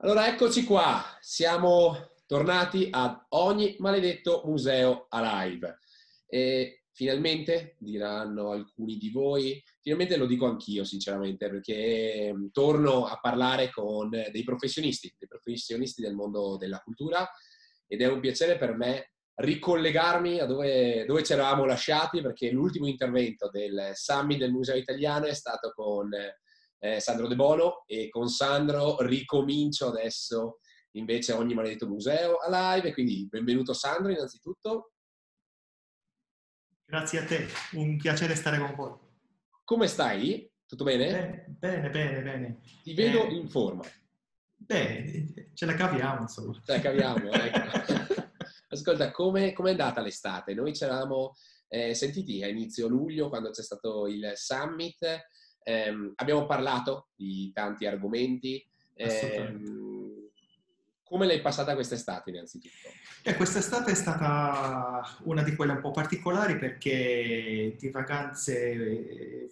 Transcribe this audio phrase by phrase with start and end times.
[0.00, 5.80] Allora eccoci qua, siamo tornati ad ogni maledetto museo alive.
[6.28, 13.18] E finalmente, diranno alcuni di voi, finalmente lo dico anch'io sinceramente, perché mm, torno a
[13.20, 17.28] parlare con dei professionisti, dei professionisti del mondo della cultura
[17.88, 22.86] ed è un piacere per me ricollegarmi a dove, dove ci eravamo lasciati, perché l'ultimo
[22.86, 26.10] intervento del Summit del Museo Italiano è stato con
[26.78, 30.58] eh, Sandro De Bono e con Sandro ricomincio adesso
[30.92, 34.92] invece ogni maledetto museo a live, quindi benvenuto Sandro innanzitutto.
[36.84, 38.96] Grazie a te, un piacere stare con voi.
[39.64, 40.50] Come stai?
[40.66, 41.44] Tutto bene?
[41.58, 42.60] Bene, bene, bene.
[42.82, 43.84] Ti vedo eh, in forma.
[44.54, 46.54] Beh, ce la caviamo insomma.
[46.64, 48.26] Ce la caviamo, ecco.
[48.70, 50.54] Ascolta, come è andata l'estate?
[50.54, 51.34] Noi ci eravamo
[51.68, 55.26] eh, sentiti a inizio luglio quando c'è stato il summit
[55.62, 58.64] Ehm, abbiamo parlato di tanti argomenti.
[58.94, 60.28] Ehm,
[61.02, 62.88] come l'hai passata quest'estate innanzitutto?
[63.22, 69.50] Eh, quest'estate è stata una di quelle un po' particolari perché di vacanze eh,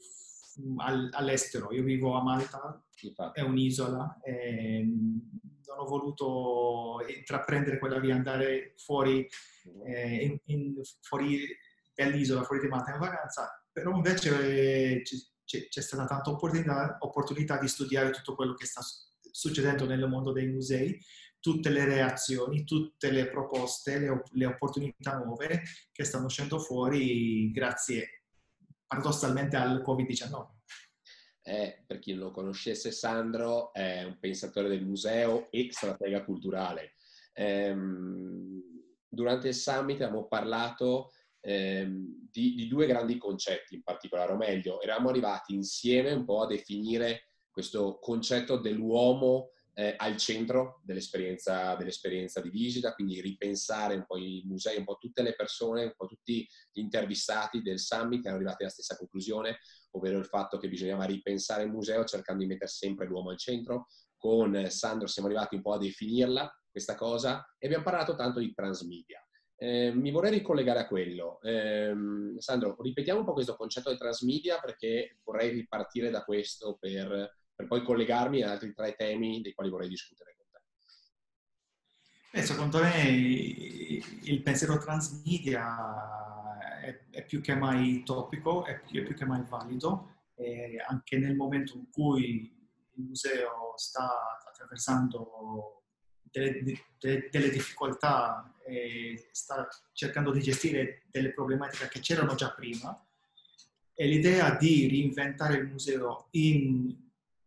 [1.13, 3.41] all'estero, io vivo a Malta, Infatti.
[3.41, 9.27] è un'isola, e non ho voluto intraprendere quella via, andare fuori,
[9.69, 9.87] mm.
[9.87, 11.47] eh, in, in, fuori
[11.95, 15.03] dall'isola, fuori di Malta in vacanza, però invece eh,
[15.47, 18.83] c'è, stata tanta opportunità, opportunità, di studiare tutto quello che sta
[19.31, 21.01] succedendo nel mondo dei musei,
[21.41, 28.25] tutte le reazioni, tutte le proposte, le, le opportunità nuove che stanno uscendo fuori grazie
[28.87, 30.55] paradossalmente al Covid-19.
[31.43, 36.95] Eh, per chi non lo conoscesse, Sandro è un pensatore del museo e stratega culturale.
[37.33, 37.77] Eh,
[39.09, 41.13] durante il summit abbiamo parlato
[41.47, 46.43] ehm, di, di, due grandi concetti in particolare, o meglio, eravamo arrivati insieme un po'
[46.43, 54.05] a definire questo concetto dell'uomo eh, al centro dell'esperienza, dell'esperienza, di visita, quindi ripensare un
[54.07, 58.21] po' i musei, un po' tutte le persone, un po' tutti gli intervistati del summit
[58.21, 59.59] che erano arrivati alla stessa conclusione,
[59.93, 63.87] ovvero il fatto che bisognava ripensare il museo cercando di mettere sempre l'uomo al centro.
[64.17, 68.53] Con Sandro siamo arrivati un po' a definirla questa cosa e abbiamo parlato tanto di
[68.53, 69.26] transmedia.
[69.59, 71.41] Eh, mi vorrei ricollegare a quello.
[71.41, 71.95] Eh,
[72.39, 77.67] Sandro, ripetiamo un po' questo concetto di transmedia perché vorrei ripartire da questo per, per
[77.67, 82.39] poi collegarmi ad altri tre temi dei quali vorrei discutere con te.
[82.39, 85.65] Eh, secondo me il pensiero transmedia
[86.83, 90.11] è, è, più che mai topico, è più, è più che mai valido,
[90.87, 92.55] anche nel momento in cui
[92.97, 95.86] il museo sta attraversando
[96.37, 103.01] delle, delle, delle difficoltà e sta cercando di gestire delle problematiche che c'erano già prima.
[103.95, 106.95] E l'idea di reinventare il museo in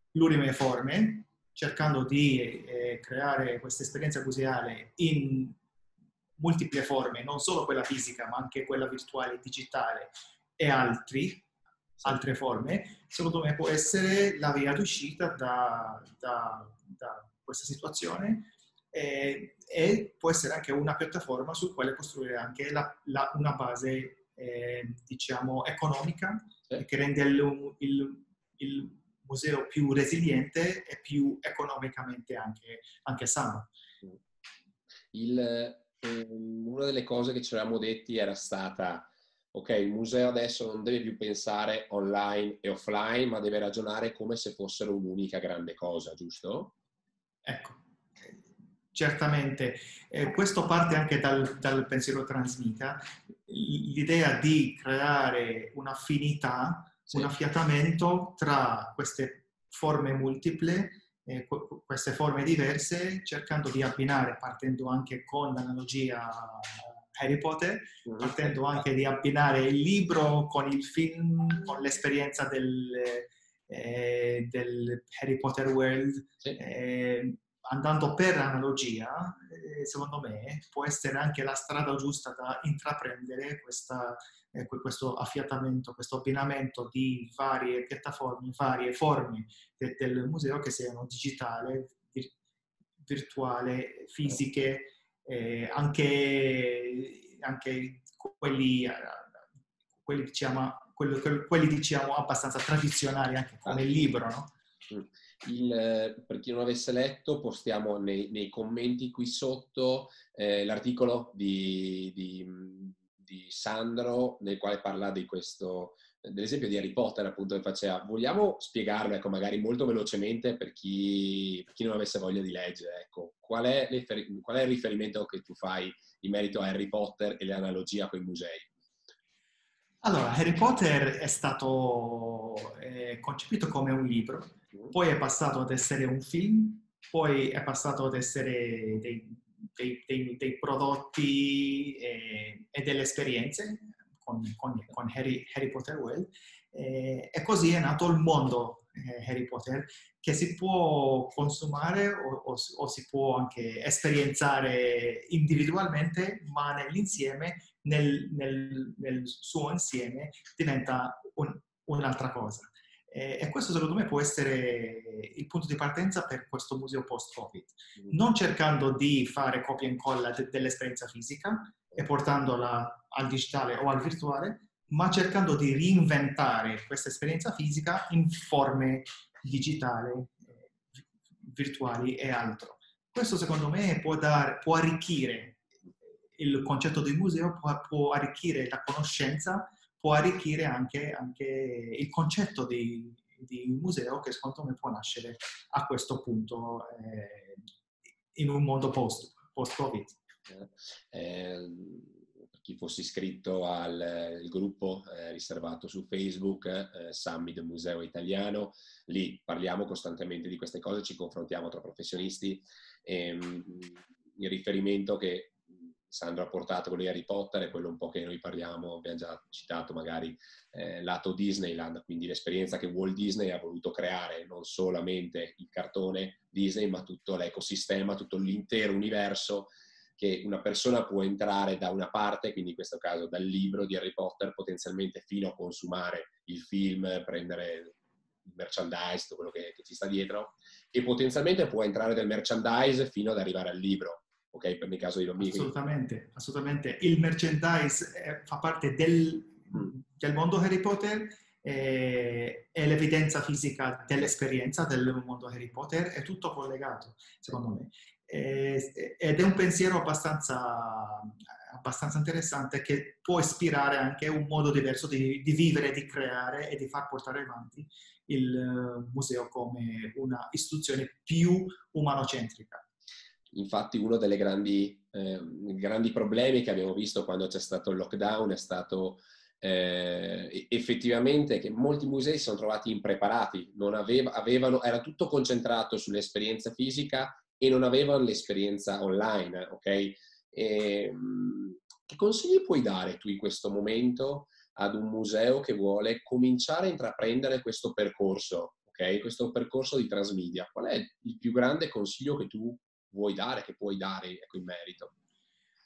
[0.09, 5.51] plurime forme, cercando di eh, creare questa esperienza museale in
[6.37, 10.09] multiple forme, non solo quella fisica, ma anche quella virtuale, digitale
[10.55, 11.45] e altri,
[12.03, 18.53] altre forme, secondo me può essere la via d'uscita da, da, da questa situazione
[18.89, 24.27] eh, e può essere anche una piattaforma su quale costruire anche la, la, una base,
[24.33, 26.83] eh, diciamo, economica sì.
[26.85, 28.25] che rende il, il,
[28.57, 28.97] il,
[29.29, 33.69] museo più resiliente e più economicamente anche, anche sano.
[35.11, 39.07] Il, eh, una delle cose che ci eravamo detti era stata
[39.51, 44.35] ok, il museo adesso non deve più pensare online e offline, ma deve ragionare come
[44.35, 46.75] se fossero un'unica grande cosa, giusto?
[47.41, 47.88] Ecco,
[48.99, 49.79] Certamente,
[50.09, 53.01] eh, questo parte anche dal, dal, pensiero transmita,
[53.45, 57.15] l'idea di creare un'affinità, sì.
[57.15, 60.91] un affiatamento tra queste forme multiple,
[61.23, 61.47] eh,
[61.85, 66.29] queste forme diverse, cercando di abbinare, partendo anche con l'analogia
[67.21, 68.17] Harry Potter, mm-hmm.
[68.17, 72.89] partendo anche di abbinare il libro con il film, con l'esperienza del,
[73.65, 76.27] eh, del Harry Potter World.
[76.35, 76.57] Sì.
[76.57, 77.37] Eh,
[77.71, 84.15] andando per analogia, eh, secondo me può essere anche la strada giusta da intraprendere questa,
[84.51, 89.45] eh, questo affiatamento, questo abbinamento di varie piattaforme, varie forme
[89.77, 92.33] de- del museo che siano digitale, vir-
[93.05, 98.01] virtuale, fisiche, eh, anche, anche
[98.37, 98.89] quelli,
[100.01, 104.53] quelli, diciamo, quelli, quelli, diciamo, abbastanza tradizionali, anche come il libro, no?
[105.47, 112.11] Il, per chi non avesse letto, postiamo nei, nei commenti qui sotto eh, l'articolo di,
[112.13, 112.45] di,
[113.15, 118.03] di Sandro nel quale parla di questo, dell'esempio di Harry Potter appunto che faceva.
[118.05, 123.03] Vogliamo spiegarlo, ecco, magari molto velocemente per chi, per chi non avesse voglia di leggere,
[123.05, 123.87] ecco, qual è,
[124.41, 125.91] qual è il riferimento che tu fai
[126.21, 128.57] in merito a Harry Potter e l'analogia con i musei?
[130.03, 134.45] Allora, Harry Potter è stato eh, concepito come un libro,
[134.91, 139.27] poi è passato ad essere un film, poi è passato ad essere dei,
[139.73, 143.77] dei, dei, dei prodotti e, e, delle esperienze
[144.23, 146.29] con, con, con Harry, Harry, Potter World.
[146.71, 148.88] Eh, e così è nato il mondo eh,
[149.27, 149.85] Harry Potter
[150.19, 158.29] che si può consumare o, o, o si può anche esperienzare individualmente, ma nell'insieme nel,
[158.31, 162.69] nel, nel suo insieme diventa un, un'altra cosa.
[163.11, 165.01] E, e questo secondo me può essere
[165.35, 167.63] il punto di partenza per questo museo post-Covid,
[168.01, 168.09] mm.
[168.11, 171.59] non cercando di fare copia e incolla de, dell'esperienza fisica
[171.89, 178.29] e portandola al digitale o al virtuale, ma cercando di reinventare questa esperienza fisica in
[178.29, 179.03] forme
[179.41, 181.05] digitali, eh,
[181.53, 182.77] virtuali e altro.
[183.11, 185.59] Questo secondo me può, dar, può arricchire
[186.39, 189.69] il concetto di museo può, può arricchire la conoscenza,
[189.99, 195.37] può arricchire anche, anche il concetto di, di, museo che secondo me può nascere
[195.71, 197.55] a questo punto eh,
[198.33, 200.05] in un mondo post, post-Covid.
[201.11, 201.73] Eh,
[202.18, 202.18] per
[202.61, 208.73] chi fosse iscritto al gruppo eh, riservato su Facebook, eh, Summit Museo Italiano,
[209.05, 212.61] lì parliamo costantemente di queste cose, ci confrontiamo tra professionisti.
[213.01, 213.65] E, ehm,
[214.41, 215.53] il riferimento che
[216.09, 219.17] Sandro ha portato quello di Harry Potter è quello un po' che noi parliamo, abbiamo
[219.17, 220.35] già citato magari
[220.71, 226.41] eh, lato Disneyland, quindi l'esperienza che Walt Disney ha voluto creare, non solamente il cartone
[226.49, 229.67] Disney, ma tutto l'ecosistema, tutto l'intero universo
[230.19, 233.95] che una persona può entrare da una parte, quindi in questo caso dal libro di
[233.95, 239.81] Harry Potter, potenzialmente fino a consumare il film, prendere il merchandise, tutto quello che, che
[239.81, 240.55] ci sta dietro,
[240.91, 244.75] e potenzialmente può entrare dal merchandise fino ad arrivare al libro ok?
[244.75, 245.51] Per il caso di bambini.
[245.51, 246.97] Assolutamente, assolutamente.
[246.99, 249.41] Il merchandise eh, fa parte del,
[249.73, 249.99] mm.
[250.17, 251.29] del, mondo Harry Potter
[251.61, 257.89] eh, e l'evidenza fisica dell'esperienza del mondo Harry Potter è tutto collegato, secondo me.
[258.31, 260.77] Eh, ed è un pensiero abbastanza,
[261.73, 266.75] abbastanza, interessante che può ispirare anche un modo diverso di, di vivere, di creare e
[266.75, 267.83] di far portare avanti
[268.25, 272.87] il uh, museo come una istituzione più umanocentrica.
[273.53, 275.39] Infatti uno dei grandi, eh,
[275.75, 279.21] grandi, problemi che abbiamo visto quando c'è stato il lockdown è stato
[279.57, 286.71] eh, effettivamente che molti musei si sono trovati impreparati, aveva, avevano, era tutto concentrato sull'esperienza
[286.71, 289.85] fisica e non avevano l'esperienza online, ok?
[289.85, 290.15] E,
[290.49, 294.47] ehm, che consigli puoi dare tu in questo momento
[294.79, 299.19] ad un museo che vuole cominciare a intraprendere questo percorso, ok?
[299.19, 300.67] Questo percorso di transmedia.
[300.71, 302.75] Qual è il più grande consiglio che tu
[303.09, 305.13] vuoi dare, che puoi dare ecco, in merito?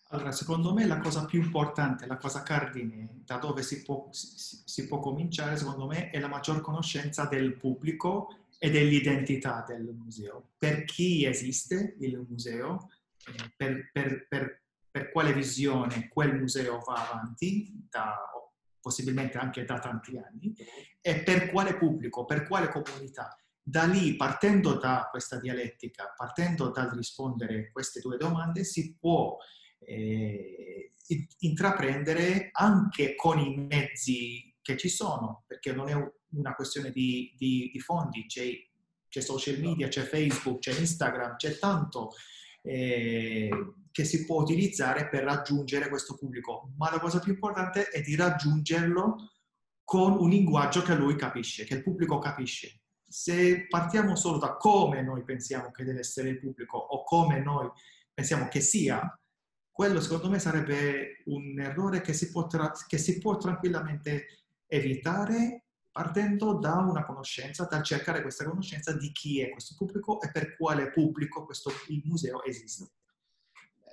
[0.09, 4.61] Allora, secondo me la cosa più importante, la cosa cardine da dove si può, si,
[4.63, 10.51] si può cominciare, secondo me, è la maggior conoscenza del pubblico e dell'identità del museo.
[10.57, 12.91] Per chi esiste il museo,
[13.27, 18.15] eh, per, per, per, per, quale visione quel museo va avanti, da,
[18.79, 20.55] possibilmente anche da tanti anni,
[21.01, 23.37] e per quale pubblico, per quale comunità.
[23.61, 29.35] Da lì, partendo da questa dialettica, partendo dal rispondere queste due domande, si può
[29.79, 30.93] eh,
[31.39, 35.95] intraprendere anche con i mezzi che ci sono, perché non è
[36.35, 38.49] una questione di, di, di fondi, c'è,
[39.07, 42.11] c'è, social media, c'è Facebook, c'è Instagram, c'è tanto
[42.61, 43.49] eh,
[43.91, 48.15] che si può utilizzare per raggiungere questo pubblico, ma la cosa più importante è di
[48.15, 49.31] raggiungerlo
[49.83, 52.81] con un linguaggio che lui capisce, che il pubblico capisce.
[53.07, 57.69] Se partiamo solo da come noi pensiamo che deve essere il pubblico o come noi
[58.13, 59.15] pensiamo che sia,
[59.69, 65.62] quello secondo me sarebbe un errore che si può, tra- che si può tranquillamente evitare
[65.93, 70.57] partendo da una conoscenza, dal cercare questa conoscenza di chi è questo pubblico e per
[70.57, 72.89] quale pubblico questo, il museo esiste.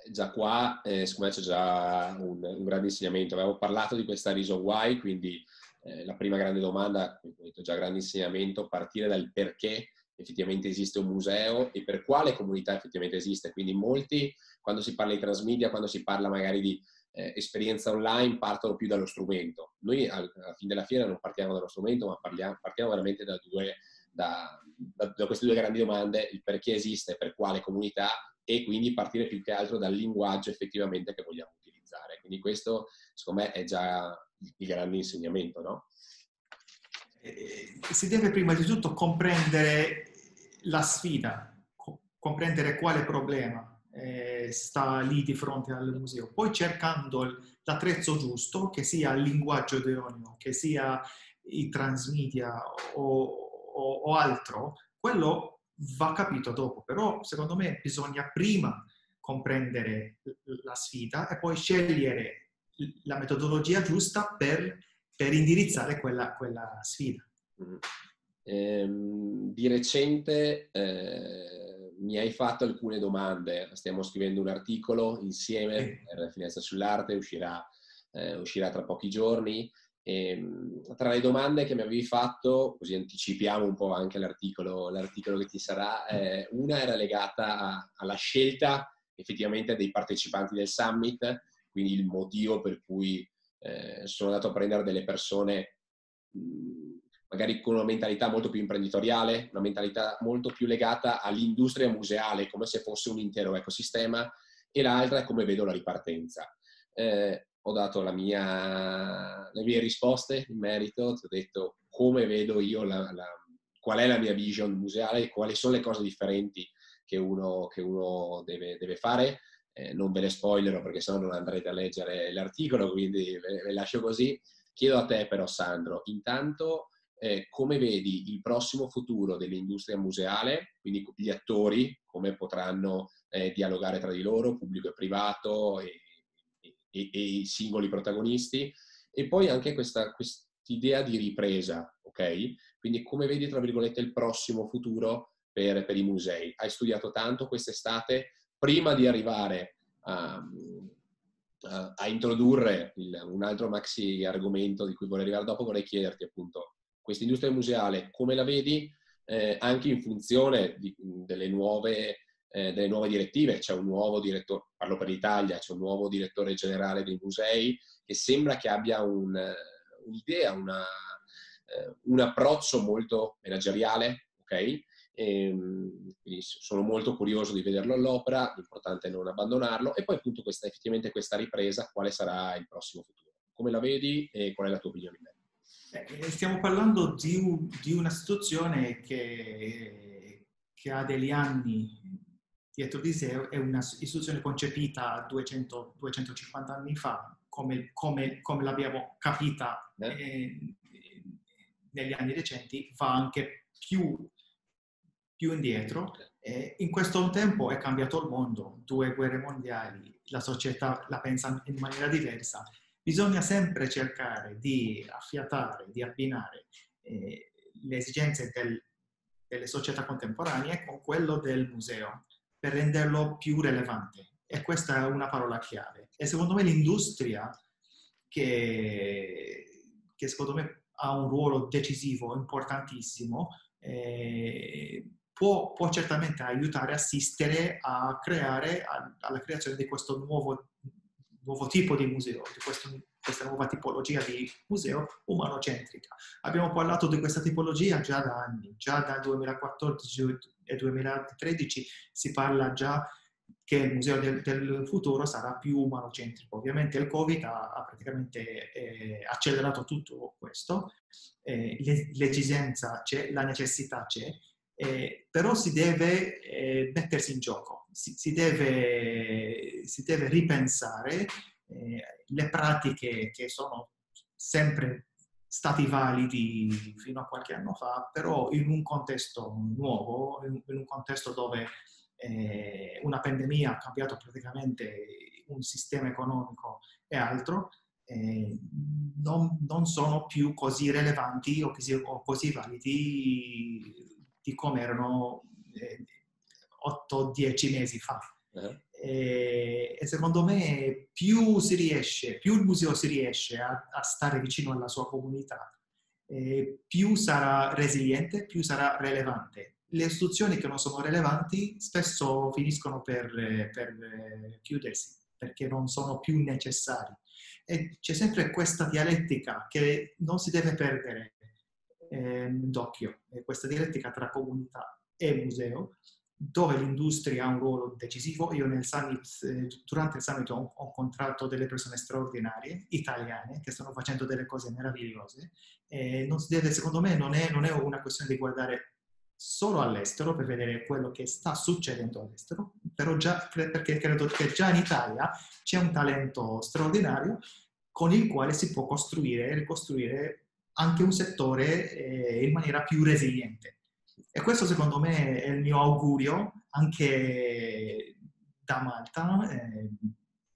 [0.09, 3.35] Già qua, eh, secondo me c'è già un, un grande insegnamento.
[3.35, 5.45] Avevo parlato di questa reason why, quindi
[5.83, 10.69] eh, la prima grande domanda, come ho detto già, grande insegnamento, partire dal perché effettivamente
[10.69, 13.51] esiste un museo e per quale comunità effettivamente esiste.
[13.51, 16.81] Quindi molti, quando si parla di transmedia, quando si parla magari di
[17.13, 19.75] eh, esperienza online, partono più dallo strumento.
[19.79, 23.39] Noi al, alla fine della fiera non partiamo dallo strumento, ma parliamo, partiamo veramente da,
[23.43, 23.77] due,
[24.11, 28.09] da, da, da queste due grandi domande, il perché esiste, per quale comunità
[28.43, 32.19] e quindi partire più che altro dal linguaggio effettivamente che vogliamo utilizzare.
[32.19, 34.17] Quindi questo, secondo me, è già
[34.57, 35.85] il grande insegnamento, no?
[37.21, 40.11] Eh, si deve prima di tutto comprendere
[40.63, 41.55] la sfida,
[42.17, 46.31] comprendere quale problema eh, sta lì di fronte al museo.
[46.33, 51.01] Poi cercando l'attrezzo giusto, che sia il linguaggio ideoneo, che sia
[51.43, 52.61] i transmedia
[52.95, 55.61] o, o, o altro, quello
[55.97, 56.83] va capito dopo.
[56.83, 58.83] Però secondo me bisogna prima
[59.19, 60.17] comprendere
[60.63, 62.51] la sfida e poi scegliere
[63.03, 64.77] la metodologia giusta per,
[65.15, 67.23] per indirizzare quella, quella sfida.
[67.63, 67.75] Mm.
[68.43, 71.70] Ehm, di recente eh,
[72.01, 77.63] mi hai fatto alcune domande, stiamo scrivendo un articolo insieme per Finestra sull'Arte, uscirà,
[78.11, 79.71] eh, uscirà tra pochi giorni.
[80.03, 84.89] E, ehm, tra le domande che mi avevi fatto, così anticipiamo un po' anche l'articolo,
[84.89, 90.67] l'articolo che ti sarà, eh, una era legata a, alla scelta effettivamente dei partecipanti del
[90.67, 93.27] summit, quindi il motivo per cui
[93.59, 95.77] eh, sono andato a prendere delle persone
[96.31, 96.80] mh,
[97.31, 102.65] magari con una mentalità molto più imprenditoriale, una mentalità molto più legata all'industria museale, come
[102.65, 104.29] se fosse un intero ecosistema,
[104.69, 106.45] e l'altra è come vedo la ripartenza.
[106.93, 112.83] Eh, ho dato mia, le mie risposte in merito, ti ho detto come vedo io,
[112.83, 113.25] la, la,
[113.79, 116.69] qual è la mia vision museale, quali sono le cose differenti
[117.05, 119.39] che uno, che uno deve, deve, fare.
[119.73, 123.71] Eh, non ve le spoilerò perché sennò non andrete a leggere l'articolo, quindi ve, ve
[123.71, 124.39] lascio così.
[124.73, 126.87] Chiedo a te però, Sandro, intanto
[127.23, 133.99] eh, come vedi il prossimo futuro dell'industria museale, quindi gli attori, come potranno eh, dialogare
[133.99, 136.01] tra di loro, pubblico e privato e,
[136.89, 138.73] e, e, i singoli protagonisti,
[139.11, 140.11] e poi anche questa
[140.65, 142.79] idea di ripresa, ok?
[142.79, 146.51] Quindi come vedi, tra virgolette, il prossimo futuro per, per i musei?
[146.55, 150.43] Hai studiato tanto quest'estate prima di arrivare a,
[151.95, 156.77] a, introdurre il, un altro maxi argomento di cui vorrei arrivare dopo, vorrei chiederti appunto
[157.11, 158.89] questa industria museale come la vedi
[159.25, 163.59] eh, anche in funzione di, delle, nuove, eh, delle, nuove, direttive.
[163.59, 168.13] C'è un nuovo direttore, parlo per l'Italia, c'è un nuovo direttore generale dei musei che
[168.13, 169.37] sembra che abbia un,
[170.05, 174.51] un'idea, una, eh, un approccio molto manageriale, ok?
[174.51, 180.41] E, ehm, sono molto curioso di vederlo all'opera, l'importante è non abbandonarlo e poi appunto
[180.41, 183.33] questa, effettivamente questa ripresa, quale sarà il prossimo futuro?
[183.53, 185.40] Come la vedi e qual è la tua opinione in merito?
[185.93, 191.99] Eh, stiamo parlando di, un, di una situazione che, che, ha degli anni
[192.73, 199.17] dietro di sé, è una istituzione concepita 200, 250 anni fa, come, come, come l'abbiamo
[199.19, 200.07] capita eh.
[200.07, 200.75] eh,
[201.91, 204.29] negli anni recenti, va anche più,
[205.35, 206.13] più indietro.
[206.39, 211.61] Eh, in questo tempo è cambiato il mondo, due guerre mondiali, la società la pensa
[211.65, 212.63] in maniera diversa
[213.01, 216.67] bisogna sempre cercare di affiatare, di abbinare
[217.01, 217.51] eh,
[217.83, 218.83] le esigenze del,
[219.47, 222.25] delle società contemporanee con quello del museo
[222.59, 224.29] per renderlo più rilevante.
[224.45, 226.09] E questa è una parola chiave.
[226.15, 227.49] E secondo me l'industria,
[228.27, 229.65] che,
[230.15, 238.19] che secondo me ha un ruolo decisivo, importantissimo, eh, può, può, certamente aiutare, assistere a
[238.19, 240.69] creare, a, alla creazione di questo nuovo
[241.43, 242.89] nuovo tipo di museo, di questo,
[243.21, 246.15] questa nuova tipologia di museo umanocentrica.
[246.41, 252.73] Abbiamo parlato di questa tipologia già da anni, già dal 2014 e 2013 si parla
[252.73, 253.07] già
[253.63, 256.57] che il museo del, del futuro sarà più umanocentrico.
[256.57, 260.93] Ovviamente il Covid ha, ha praticamente eh, accelerato tutto questo,
[261.43, 261.77] eh,
[262.13, 264.29] l'esigenza c'è, la necessità c'è,
[264.81, 271.27] eh, però si deve eh, mettersi in gioco, si, si, deve, si deve, ripensare
[271.67, 273.91] eh, le pratiche che sono
[274.35, 275.09] sempre
[275.45, 281.31] stati validi fino a qualche anno fa, però in un contesto nuovo, in, un contesto
[281.31, 281.67] dove
[282.15, 287.69] eh, una pandemia ha cambiato praticamente un sistema economico e altro,
[288.05, 288.57] eh,
[289.21, 294.11] non, non, sono più così rilevanti o così, o così validi
[294.41, 295.43] di come erano
[295.73, 296.05] eh,
[297.11, 298.19] 8-10 mesi fa.
[298.51, 298.81] Uh-huh.
[298.91, 304.39] E, e, secondo me più si riesce, più il museo si riesce a, a stare
[304.39, 305.71] vicino alla sua comunità,
[306.27, 309.77] eh, più sarà resiliente, più sarà rilevante.
[309.93, 313.29] Le istituzioni che non sono rilevanti spesso finiscono per,
[313.71, 317.13] per eh, chiudersi perché non sono più necessari.
[317.65, 321.40] E c'è sempre questa dialettica che non si deve perdere eh,
[322.11, 325.95] d'occhio, questa dialettica tra comunità e museo,
[326.49, 328.51] dove l'industria ha un ruolo decisivo.
[328.53, 333.93] Io nel summit, eh, durante il summit ho, incontrato delle persone straordinarie, italiane, che stanno
[333.93, 335.51] facendo delle cose meravigliose.
[335.87, 338.95] E non, secondo me non è, non è una questione di guardare
[339.35, 344.69] solo all'estero per vedere quello che sta succedendo all'estero, però già, perché credo che già
[344.69, 345.31] in Italia
[345.63, 347.39] c'è un talento straordinario
[347.91, 350.50] con il quale si può costruire e ricostruire
[350.81, 353.77] anche un settore eh, in maniera più resiliente.
[354.31, 358.15] E questo secondo me è il mio augurio anche
[358.59, 359.49] da Malta.
[359.49, 359.89] Eh,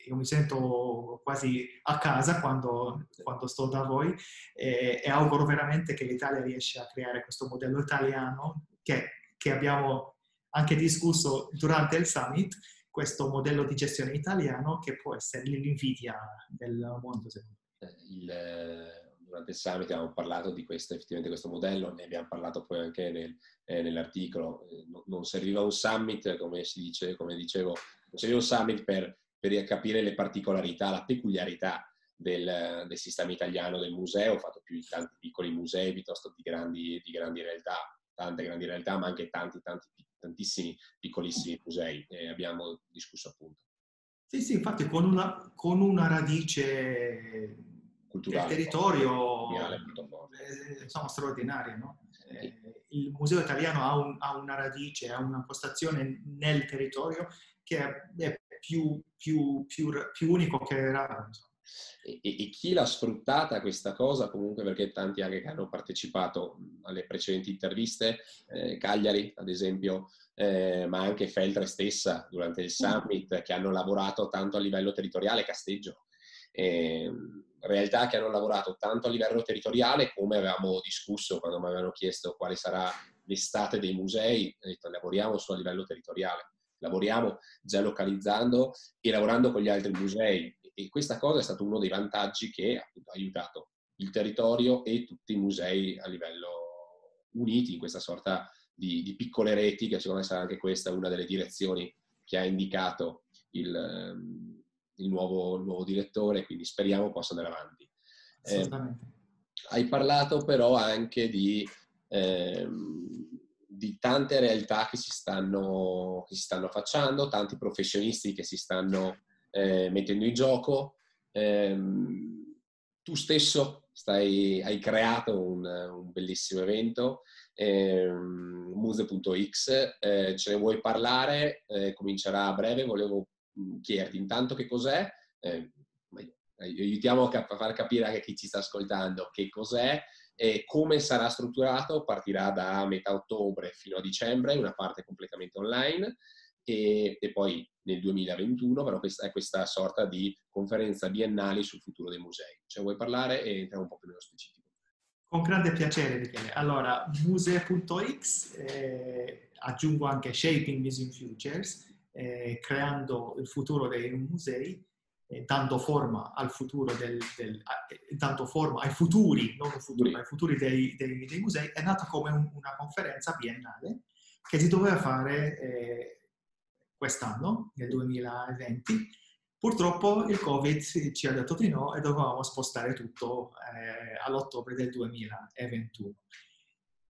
[0.07, 4.15] io mi sento quasi a casa quando, quando sto da voi
[4.53, 10.17] eh, e auguro veramente che l'Italia riesca a creare questo modello italiano che, che abbiamo
[10.49, 12.55] anche discusso durante il summit,
[12.89, 16.17] questo modello di gestione italiano che può essere l'invidia
[16.47, 17.27] del mondo.
[17.79, 18.31] Eh, il,
[19.35, 23.11] durante il summit abbiamo parlato di questo, effettivamente questo modello, ne abbiamo parlato poi anche
[23.11, 24.65] nel, eh, nell'articolo.
[24.67, 29.19] Eh, non serviva un summit, come si dice, come dicevo, non serviva un summit per,
[29.37, 34.75] per capire le particolarità, la peculiarità del, del, sistema italiano del museo, ho fatto più
[34.75, 37.75] di tanti piccoli musei piuttosto di grandi, di grandi realtà,
[38.13, 39.87] tante grandi realtà, ma anche tanti, tanti,
[40.17, 42.05] tantissimi piccolissimi musei.
[42.07, 43.59] E abbiamo discusso appunto.
[44.27, 47.74] Sì, sì, infatti con una, con una radice
[48.15, 49.49] culturale, del territorio
[50.31, 51.99] eh, insomma, straordinaria, no?
[52.29, 57.27] Eh, il museo italiano ha, un, ha, una radice, ha una postazione nel territorio
[57.63, 61.29] che è più, più, più, più unico che raro.
[62.03, 67.05] E, e, chi l'ha sfruttata questa cosa, comunque perché tanti anche che hanno partecipato alle
[67.05, 73.53] precedenti interviste, eh, Cagliari ad esempio, eh, ma anche Feltre stessa durante il summit, che
[73.53, 76.04] hanno lavorato tanto a livello territoriale, Casteggio,
[76.55, 77.11] eh,
[77.67, 82.35] realtà che hanno lavorato tanto a livello territoriale come avevamo discusso quando mi avevano chiesto
[82.37, 82.89] quale sarà
[83.25, 89.51] l'estate dei musei, ho detto lavoriamo su a livello territoriale, lavoriamo già localizzando e lavorando
[89.51, 90.55] con gli altri musei.
[90.77, 95.05] E questa cosa è stato uno dei vantaggi che appunto, ha aiutato il territorio e
[95.05, 96.49] tutti i musei a livello
[97.31, 101.09] uniti in questa sorta di, di piccole reti che secondo me sarà anche questa una
[101.09, 101.93] delle direzioni
[102.25, 104.64] che ha indicato il, ehm,
[104.97, 107.89] il nuovo, il nuovo direttore, quindi speriamo possa andare avanti.
[108.43, 108.69] Eh,
[109.69, 111.67] hai parlato però anche di,
[112.09, 112.67] eh,
[113.67, 119.23] di tante realtà che si, stanno, che si stanno affacciando, tanti professionisti che si stanno
[119.51, 120.97] eh, mettendo in gioco.
[121.31, 121.77] Eh,
[123.01, 127.21] tu stesso stai, hai creato un, un bellissimo evento,
[127.53, 131.63] eh, muse.x, eh, ce ne vuoi parlare?
[131.67, 133.27] Eh, comincerà a breve, volevo
[133.81, 135.71] chiederti intanto che cos'è, eh,
[136.57, 140.01] aiutiamo a far capire anche chi ci sta ascoltando che cos'è
[140.35, 146.17] e come sarà strutturato, partirà da metà ottobre fino a dicembre, una parte completamente online
[146.63, 152.09] e, e poi nel 2021 però questa è questa sorta di conferenza biennale sul futuro
[152.09, 152.59] dei musei.
[152.65, 154.63] Cioè vuoi parlare e entriamo un po' più nello specifico.
[155.27, 156.53] Con grande piacere, Michele.
[156.53, 164.81] Allora, musee.x, eh, aggiungo anche Shaping Museum Futures, eh, creando il futuro dei musei,
[165.27, 170.23] eh, dando forma al futuro del, del eh, dando forma ai futuri, non futuro, ai
[170.23, 174.03] futuri dei, dei, dei musei, è nata come un, una conferenza biennale
[174.41, 176.21] che si doveva fare eh,
[176.95, 179.09] quest'anno, nel 2020.
[179.57, 184.91] Purtroppo il Covid ci ha detto di no e dovevamo spostare tutto eh, all'ottobre del
[184.91, 186.13] 2021.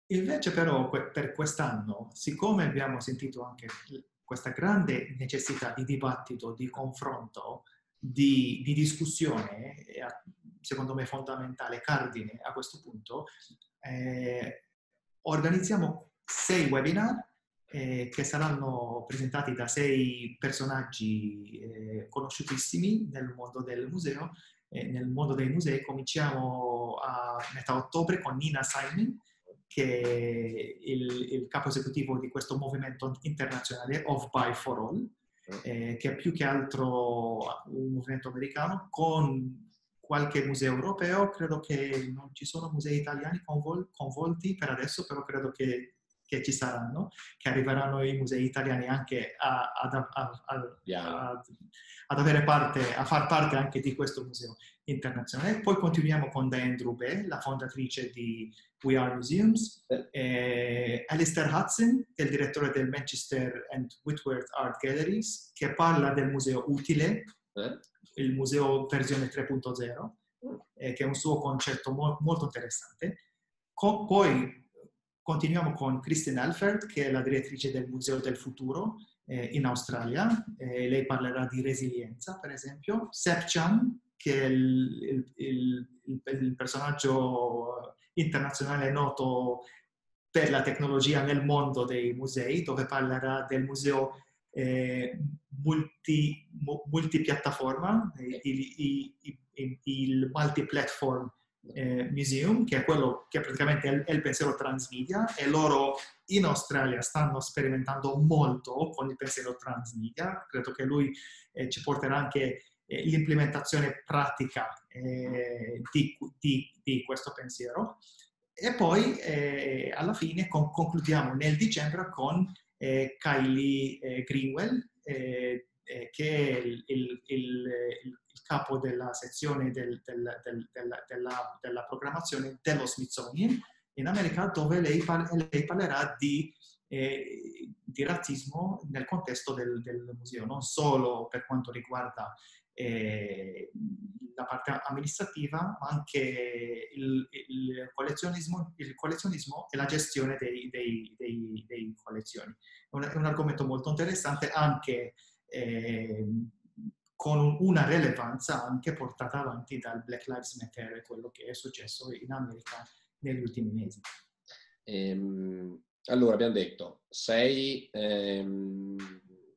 [0.07, 3.67] Invece però per quest'anno, siccome abbiamo sentito anche
[4.31, 7.63] questa grande necessità di dibattito, di confronto,
[7.99, 9.75] di, di discussione,
[10.61, 13.25] secondo me fondamentale, cardine a questo punto,
[13.81, 14.69] eh,
[15.23, 17.29] organizziamo sei webinar
[17.65, 24.31] eh, che saranno presentati da sei personaggi eh, conosciutissimi nel mondo del museo.
[24.69, 29.19] nel mondo dei musei cominciamo a metà ottobre con Nina Simon,
[29.71, 35.09] che è il, il, capo esecutivo di questo movimento internazionale Of Buy for All,
[35.63, 41.29] eh, che è più che altro un movimento americano con qualche museo europeo.
[41.29, 45.99] Credo che non ci sono musei italiani convol- convolti per adesso, però credo che,
[46.31, 51.43] che, ci saranno, che arriveranno i musei italiani anche a, a, a,
[52.07, 55.59] ad avere parte, a far parte anche di questo museo internazionale.
[55.59, 58.49] Poi continuiamo con Diane Drubé, la fondatrice di
[58.83, 64.79] We Are Museums, eh, Alistair Hudson, che è il direttore del Manchester and Whitworth Art
[64.79, 67.79] Galleries, che parla del museo utile, eh?
[68.15, 70.11] il museo versione 3.0,
[70.75, 73.17] eh, che è un suo concetto mo- molto interessante.
[73.73, 74.60] Co- poi
[75.21, 80.43] continuiamo con Kristen Alford, che è la direttrice del Museo del Futuro eh, in Australia.
[80.57, 83.07] Eh, lei parlerà di resilienza, per esempio.
[83.11, 89.61] Sep Chan, che è il, il, il, il personaggio internazionale noto
[90.29, 95.19] per la tecnologia nel mondo dei musei, dove parlerà del museo eh,
[95.63, 96.47] multi,
[96.89, 101.31] multipiattaforma, il, il, il multi-platform
[101.73, 105.95] eh, Museum, che è quello che praticamente è il, è il, pensiero transmedia, e loro
[106.27, 110.45] in Australia stanno sperimentando molto con il pensiero transmedia.
[110.49, 111.11] Credo che lui
[111.53, 117.97] eh, ci porterà anche eh, l'implementazione pratica eh, di, di, di, questo pensiero.
[118.53, 125.67] E poi eh, alla fine con, concludiamo nel dicembre con eh, Kylie Greenwell, che
[126.13, 127.65] è il, il, il,
[128.03, 128.19] il
[128.51, 130.69] capo della sezione del, del, del,
[131.07, 133.57] della, della, programmazione dello Smithsonian
[133.93, 135.01] in America, dove lei,
[135.51, 136.53] lei parlerà di,
[136.89, 139.81] eh, di, razzismo nel contesto del,
[140.17, 142.35] museo, non solo per quanto riguarda
[142.73, 143.71] eh,
[144.35, 151.15] la parte amministrativa, ma anche il, il, collezionismo, il collezionismo, e la gestione dei, dei,
[151.17, 152.51] dei, dei collezioni.
[152.51, 155.13] È un, è un, argomento molto interessante anche
[155.45, 156.25] eh,
[157.21, 162.11] con una rilevanza anche portata avanti dal Black Lives Matter e quello che è successo
[162.11, 162.83] in America
[163.19, 163.99] negli ultimi mesi.
[164.85, 168.95] Ehm, allora, abbiamo detto, sei, ehm,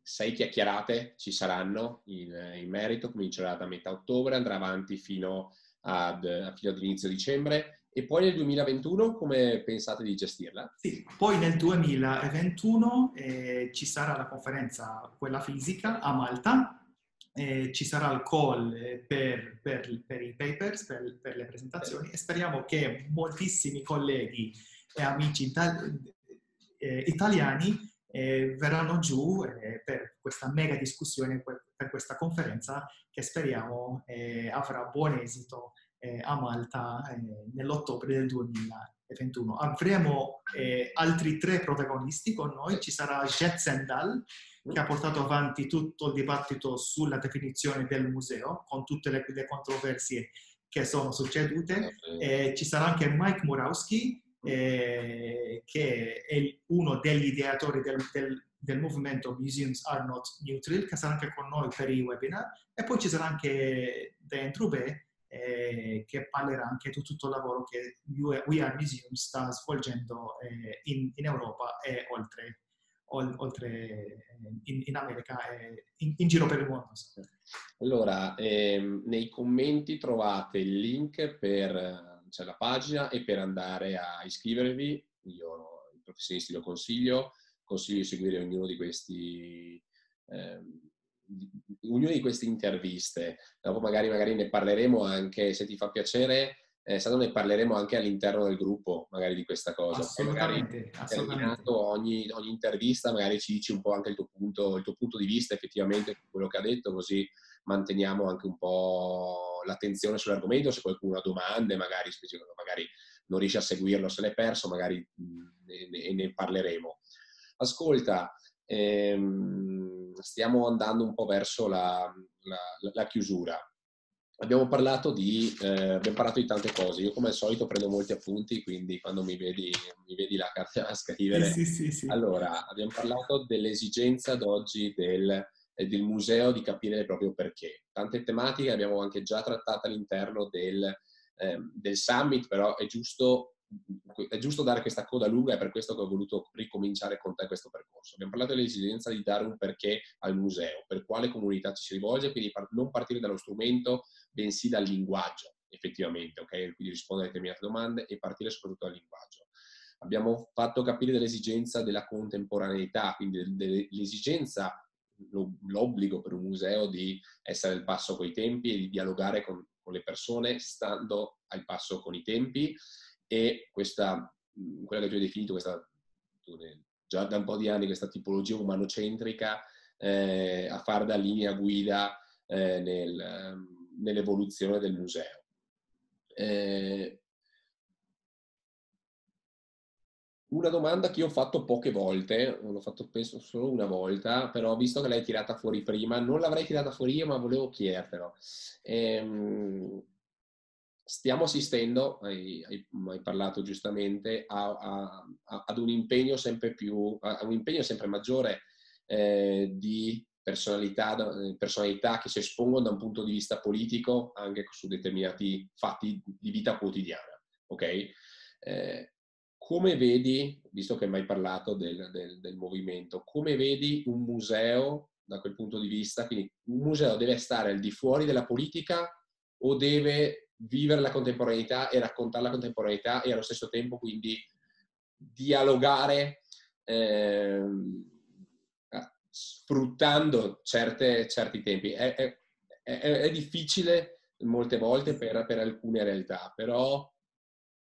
[0.03, 6.55] sei, chiacchierate ci saranno in, in, merito, comincerà da metà ottobre, andrà avanti fino ad,
[6.57, 7.87] fino ad inizio dicembre.
[7.89, 10.71] E poi nel 2021 come pensate di gestirla?
[10.77, 16.84] Sì, poi nel 2021 eh, ci sarà la conferenza, quella fisica, a Malta,
[17.37, 22.11] eh, ci sarà il call eh, per, per, per i papers, per, per, le presentazioni
[22.11, 24.53] e speriamo che moltissimi colleghi
[24.95, 26.15] e amici itali-
[26.79, 34.05] eh, italiani eh, verranno giù eh, per questa mega discussione, per questa conferenza che speriamo
[34.07, 35.73] eh, avrà buon esito
[36.23, 37.01] a Malta
[37.55, 39.55] nell'ottobre del 2021.
[39.55, 40.43] Avremo
[40.93, 44.23] altri tre protagonisti con noi, ci sarà Jet Sendal,
[44.73, 49.47] che ha portato avanti tutto il dibattito sulla definizione del museo, con tutte le, le
[49.47, 50.31] controversie
[50.69, 51.97] che sono succedute.
[52.21, 58.81] Eh, ci sarà anche Mike Murawski, eh, che è uno degli ideatori del, del, del,
[58.81, 62.51] movimento Museums Are Not Neutral, che sarà anche con noi per i webinar.
[62.73, 67.65] E poi ci sarà anche Dan Trubé, eh, che parlerà anche di tutto il lavoro
[67.65, 67.99] che
[68.47, 72.61] We Are Museums sta svolgendo eh, in, in Europa e oltre
[73.07, 74.25] oltre eh,
[74.65, 76.91] in, in America e in, in, giro per il mondo.
[77.79, 84.25] Allora, ehm, nei commenti trovate il link per cioè la pagina e per andare a
[84.25, 85.07] iscrivervi.
[85.23, 87.33] Io, i professionisti, lo consiglio.
[87.63, 89.83] Consiglio di seguire ognuno di questi...
[90.31, 90.91] Ehm,
[91.89, 93.39] ognuna di queste interviste.
[93.61, 97.75] Dopo magari, magari ne parleremo anche, se ti fa piacere, eh, se no ne parleremo
[97.75, 100.01] anche all'interno del gruppo, magari di questa cosa.
[100.01, 101.63] Assolutamente, assolutamente.
[101.65, 105.17] Ogni, ogni, intervista magari ci dici un po' anche il tuo, punto, il tuo punto
[105.17, 107.27] di vista effettivamente, quello che ha detto, così
[107.65, 112.11] manteniamo anche un po' l'attenzione sull'argomento, se qualcuno ha domande, magari,
[112.55, 112.87] magari
[113.29, 116.99] non riesce a seguirlo, se l'è perso, magari ne, ne parleremo.
[117.57, 118.35] Ascolta,
[118.67, 123.59] ehm, stiamo andando un po' verso la, la, la chiusura
[124.39, 127.03] abbiamo parlato, di, eh, abbiamo parlato di tante cose.
[127.03, 129.71] Io come al solito prendo molti appunti, quindi quando mi vedi,
[130.07, 131.45] mi vedi la carta a scrivere.
[131.51, 132.07] Sì, sì, sì.
[132.09, 135.31] Allora, abbiamo parlato dell'esigenza d'oggi del,
[135.75, 137.85] eh, del, museo di capire il proprio perché.
[137.93, 140.85] Tante tematiche abbiamo anche già trattato all'interno del,
[141.37, 143.55] eh, del summit, però è giusto
[144.29, 147.47] è giusto dare questa coda lunga, è per questo che ho voluto ricominciare con te
[147.47, 148.15] questo percorso.
[148.15, 152.31] Abbiamo parlato dell'esigenza di dare un perché al museo, per quale comunità ci si rivolge,
[152.31, 156.51] quindi non partire dallo strumento, bensì dal linguaggio, effettivamente, ok?
[156.51, 159.47] Quindi rispondere a determinate domande e partire soprattutto dal linguaggio.
[159.99, 164.79] Abbiamo fatto capire dell'esigenza della contemporaneità, quindi dell'esigenza,
[165.69, 169.65] l'obbligo per un museo di essere al passo con i tempi e di dialogare con,
[169.81, 172.77] con le persone stando al passo con i tempi
[173.27, 174.35] e questa,
[174.85, 175.89] quella che tu hai definito, questa,
[177.07, 179.63] già da un po' di anni, questa tipologia umanocentrica
[179.97, 183.67] eh, a fare da linea guida eh, nel,
[183.99, 185.45] nell'evoluzione del museo.
[186.35, 187.21] Eh,
[190.55, 194.77] una domanda che io ho fatto poche volte, l'ho fatto penso solo una volta, però
[194.77, 198.35] visto che l'hai tirata fuori prima, non l'avrei tirata fuori io, ma volevo chiedertelo.
[198.83, 200.03] Ehm,
[201.03, 207.19] stiamo assistendo, hai, hai, hai parlato giustamente, a, a, a, ad un impegno sempre più,
[207.21, 208.63] a un impegno sempre maggiore
[209.07, 211.17] eh, di personalità,
[211.59, 216.51] personalità, che si espongono da un punto di vista politico anche su determinati fatti di
[216.51, 217.43] vita quotidiana.
[217.69, 217.83] Ok?
[218.61, 219.15] Eh,
[219.57, 225.13] come vedi, visto che hai mai parlato del, del, del, movimento, come vedi un museo
[225.25, 226.27] da quel punto di vista?
[226.27, 229.09] Quindi un museo deve stare al di fuori della politica
[229.63, 234.37] o deve vivere la contemporaneità e raccontare la contemporaneità e allo stesso tempo quindi
[235.17, 236.43] dialogare
[236.85, 237.63] eh,
[239.35, 241.91] sfruttando certe, certi tempi.
[241.91, 242.41] È, è,
[242.85, 247.13] è, è, difficile molte volte per, per alcune realtà, però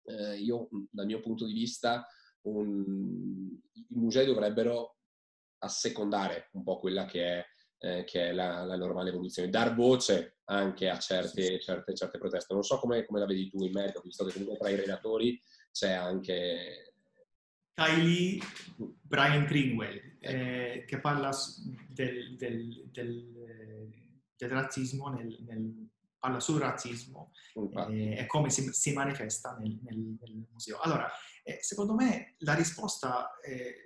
[0.05, 2.07] eh, io dal mio punto di vista
[2.47, 4.97] un, i musei dovrebbero
[5.59, 7.45] assecondare un po' quella che è,
[7.77, 12.53] eh, che è la, la, normale evoluzione, dar voce anche a certe, certe, certe proteste.
[12.55, 15.39] Non so come, come, la vedi tu in merito, visto che comunque tra i relatori
[15.71, 16.92] c'è anche...
[17.73, 18.39] Kylie
[18.75, 21.31] Brian Greenwell, eh, che parla
[21.89, 23.89] del, del, del,
[24.35, 25.89] del razzismo nel, nel,
[26.23, 27.33] parla sul razzismo
[27.89, 30.79] eh, e come si, si manifesta nel, nel, nel, museo.
[30.79, 31.09] Allora,
[31.43, 33.83] eh, secondo me la risposta eh,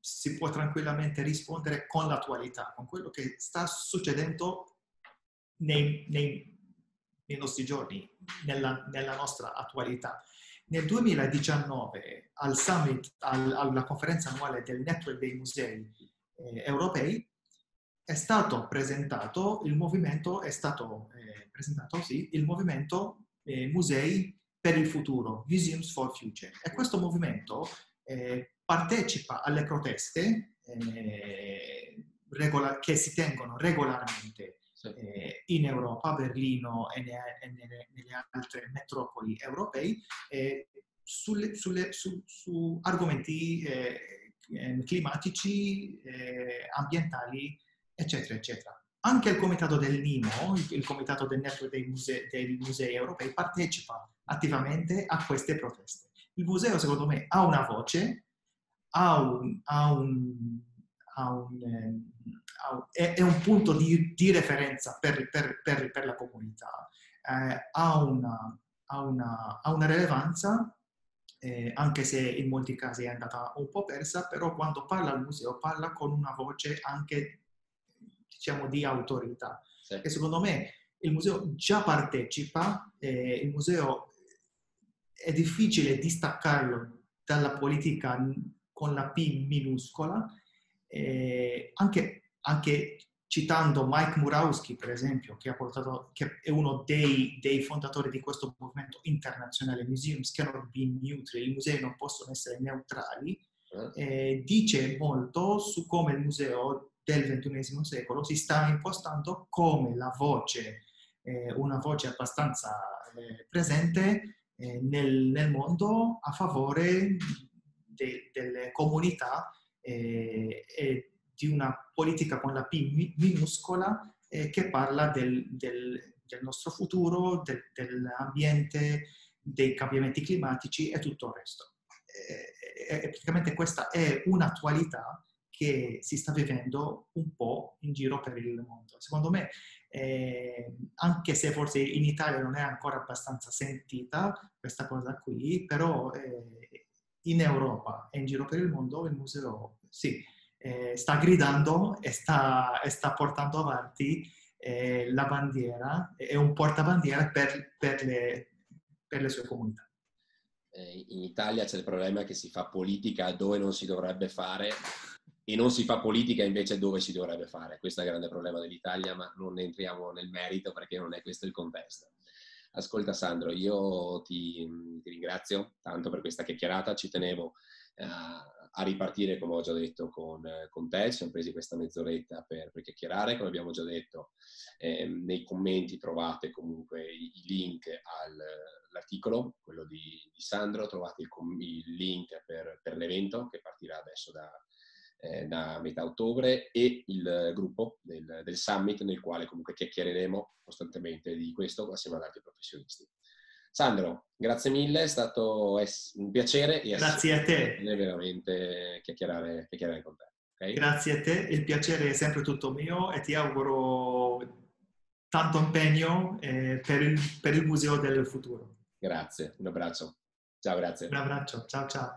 [0.00, 4.78] si può tranquillamente rispondere con l'attualità, con quello che sta succedendo
[5.58, 6.58] nei, nei,
[7.26, 8.10] nei nostri giorni,
[8.46, 10.24] nella, nella, nostra attualità.
[10.70, 15.92] Nel 2019, al summit, al, alla conferenza annuale del Network dei Musei
[16.36, 17.28] eh, Europei,
[18.04, 24.78] è stato presentato il movimento, è stato eh, presentato, sì, il movimento eh, Musei per
[24.78, 26.52] il futuro, Museums for Future.
[26.62, 27.68] E questo movimento
[28.04, 36.90] eh, partecipa alle proteste eh, regola- che si tengono regolarmente eh, in Europa, a Berlino
[36.90, 39.96] e, ne- nelle, nelle, altre metropoli europee,
[40.28, 40.68] eh,
[41.02, 46.00] sulle, sulle, su, su, argomenti eh, eh, climatici,
[46.76, 47.58] ambientali,
[47.94, 48.74] eccetera, eccetera.
[49.02, 54.08] Anche il comitato del NIMO, il, comitato del network dei musei, dei musei europei, partecipa
[54.24, 56.10] attivamente a queste proteste.
[56.34, 58.26] Il museo, secondo me, ha una voce,
[58.90, 60.60] ha un, ha un,
[61.20, 66.14] ha un, eh, è, è, un punto di, di referenza per, per, per, per, la
[66.14, 66.88] comunità,
[67.22, 70.74] eh, ha, una, ha, una, ha, una, rilevanza,
[71.38, 75.22] eh, anche se in molti casi è andata un po' persa, però quando parla al
[75.22, 77.40] museo parla con una voce anche,
[78.28, 79.62] diciamo, di autorità.
[79.82, 80.00] Sì.
[80.02, 84.12] E secondo me il museo già partecipa, eh, il museo
[85.12, 88.18] è difficile distaccarlo dalla politica
[88.72, 90.26] con la P minuscola,
[90.90, 92.98] eh, anche, anche,
[93.28, 98.56] citando Mike Murawski, per esempio, che, portato, che è uno dei, dei, fondatori di questo
[98.58, 103.38] movimento internazionale, Museums cannot be neutral, i musei non possono essere neutrali,
[103.94, 109.94] eh, eh dice molto su come il museo del XXI secolo si sta impostando come
[109.94, 110.84] la voce,
[111.22, 112.70] eh, una voce abbastanza
[113.14, 117.16] eh, presente eh, nel, nel, mondo a favore
[117.86, 125.08] de, delle comunità eh, e di una politica con la P minuscola eh, che parla
[125.08, 129.06] del, del, del nostro futuro, del, dell'ambiente,
[129.40, 131.74] dei cambiamenti climatici e tutto il resto.
[132.06, 138.64] E, praticamente questa è un'attualità che si sta vivendo un po' in giro per il
[138.66, 138.98] mondo.
[138.98, 139.50] Secondo me,
[139.90, 146.10] eh, anche se forse in Italia non è ancora abbastanza sentita questa cosa qui, però
[146.12, 146.79] eh,
[147.22, 150.24] in Europa e in giro per il mondo il museo sì,
[150.58, 157.28] eh, sta gridando e sta, e sta portando avanti eh, la bandiera, è un portabandiera
[157.28, 158.50] per, per, le,
[159.06, 159.88] per le sue comunità.
[160.72, 164.70] Eh, in Italia c'è il problema che si fa politica dove non si dovrebbe fare
[165.42, 167.78] e non si fa politica invece dove si dovrebbe fare.
[167.80, 171.46] Questo è il grande problema dell'Italia, ma non entriamo nel merito perché non è questo
[171.46, 172.12] il contesto.
[172.72, 174.68] Ascolta Sandro, io ti,
[175.02, 177.54] ti ringrazio tanto per questa chiacchierata, ci tenevo
[177.96, 178.04] uh,
[178.72, 182.70] a ripartire, come ho già detto, con, con te, ci siamo presi questa mezz'oretta per,
[182.70, 184.30] per chiacchierare, come abbiamo già detto,
[184.78, 187.88] eh, nei commenti trovate comunque i, i link
[188.24, 191.28] all'articolo, quello di, di, Sandro, trovate il,
[191.58, 194.48] il link per, per l'evento che partirà adesso da,
[195.20, 201.36] eh, da metà ottobre e il gruppo del, del, summit nel quale comunque chiacchiereremo costantemente
[201.36, 203.06] di questo assieme ad altri professionisti.
[203.72, 205.78] Sandro, grazie mille, è stato
[206.14, 206.80] un piacere.
[206.80, 207.78] Grazie a te.
[207.82, 210.30] veramente chiacchierare, chiacchierare con te.
[210.54, 210.74] Okay?
[210.74, 214.58] Grazie a te, il piacere è sempre tutto mio e ti auguro
[215.28, 218.76] tanto impegno eh, per, il, per il museo del futuro.
[218.98, 220.16] Grazie, un abbraccio.
[220.58, 221.06] Ciao, grazie.
[221.06, 222.16] Un abbraccio, ciao ciao.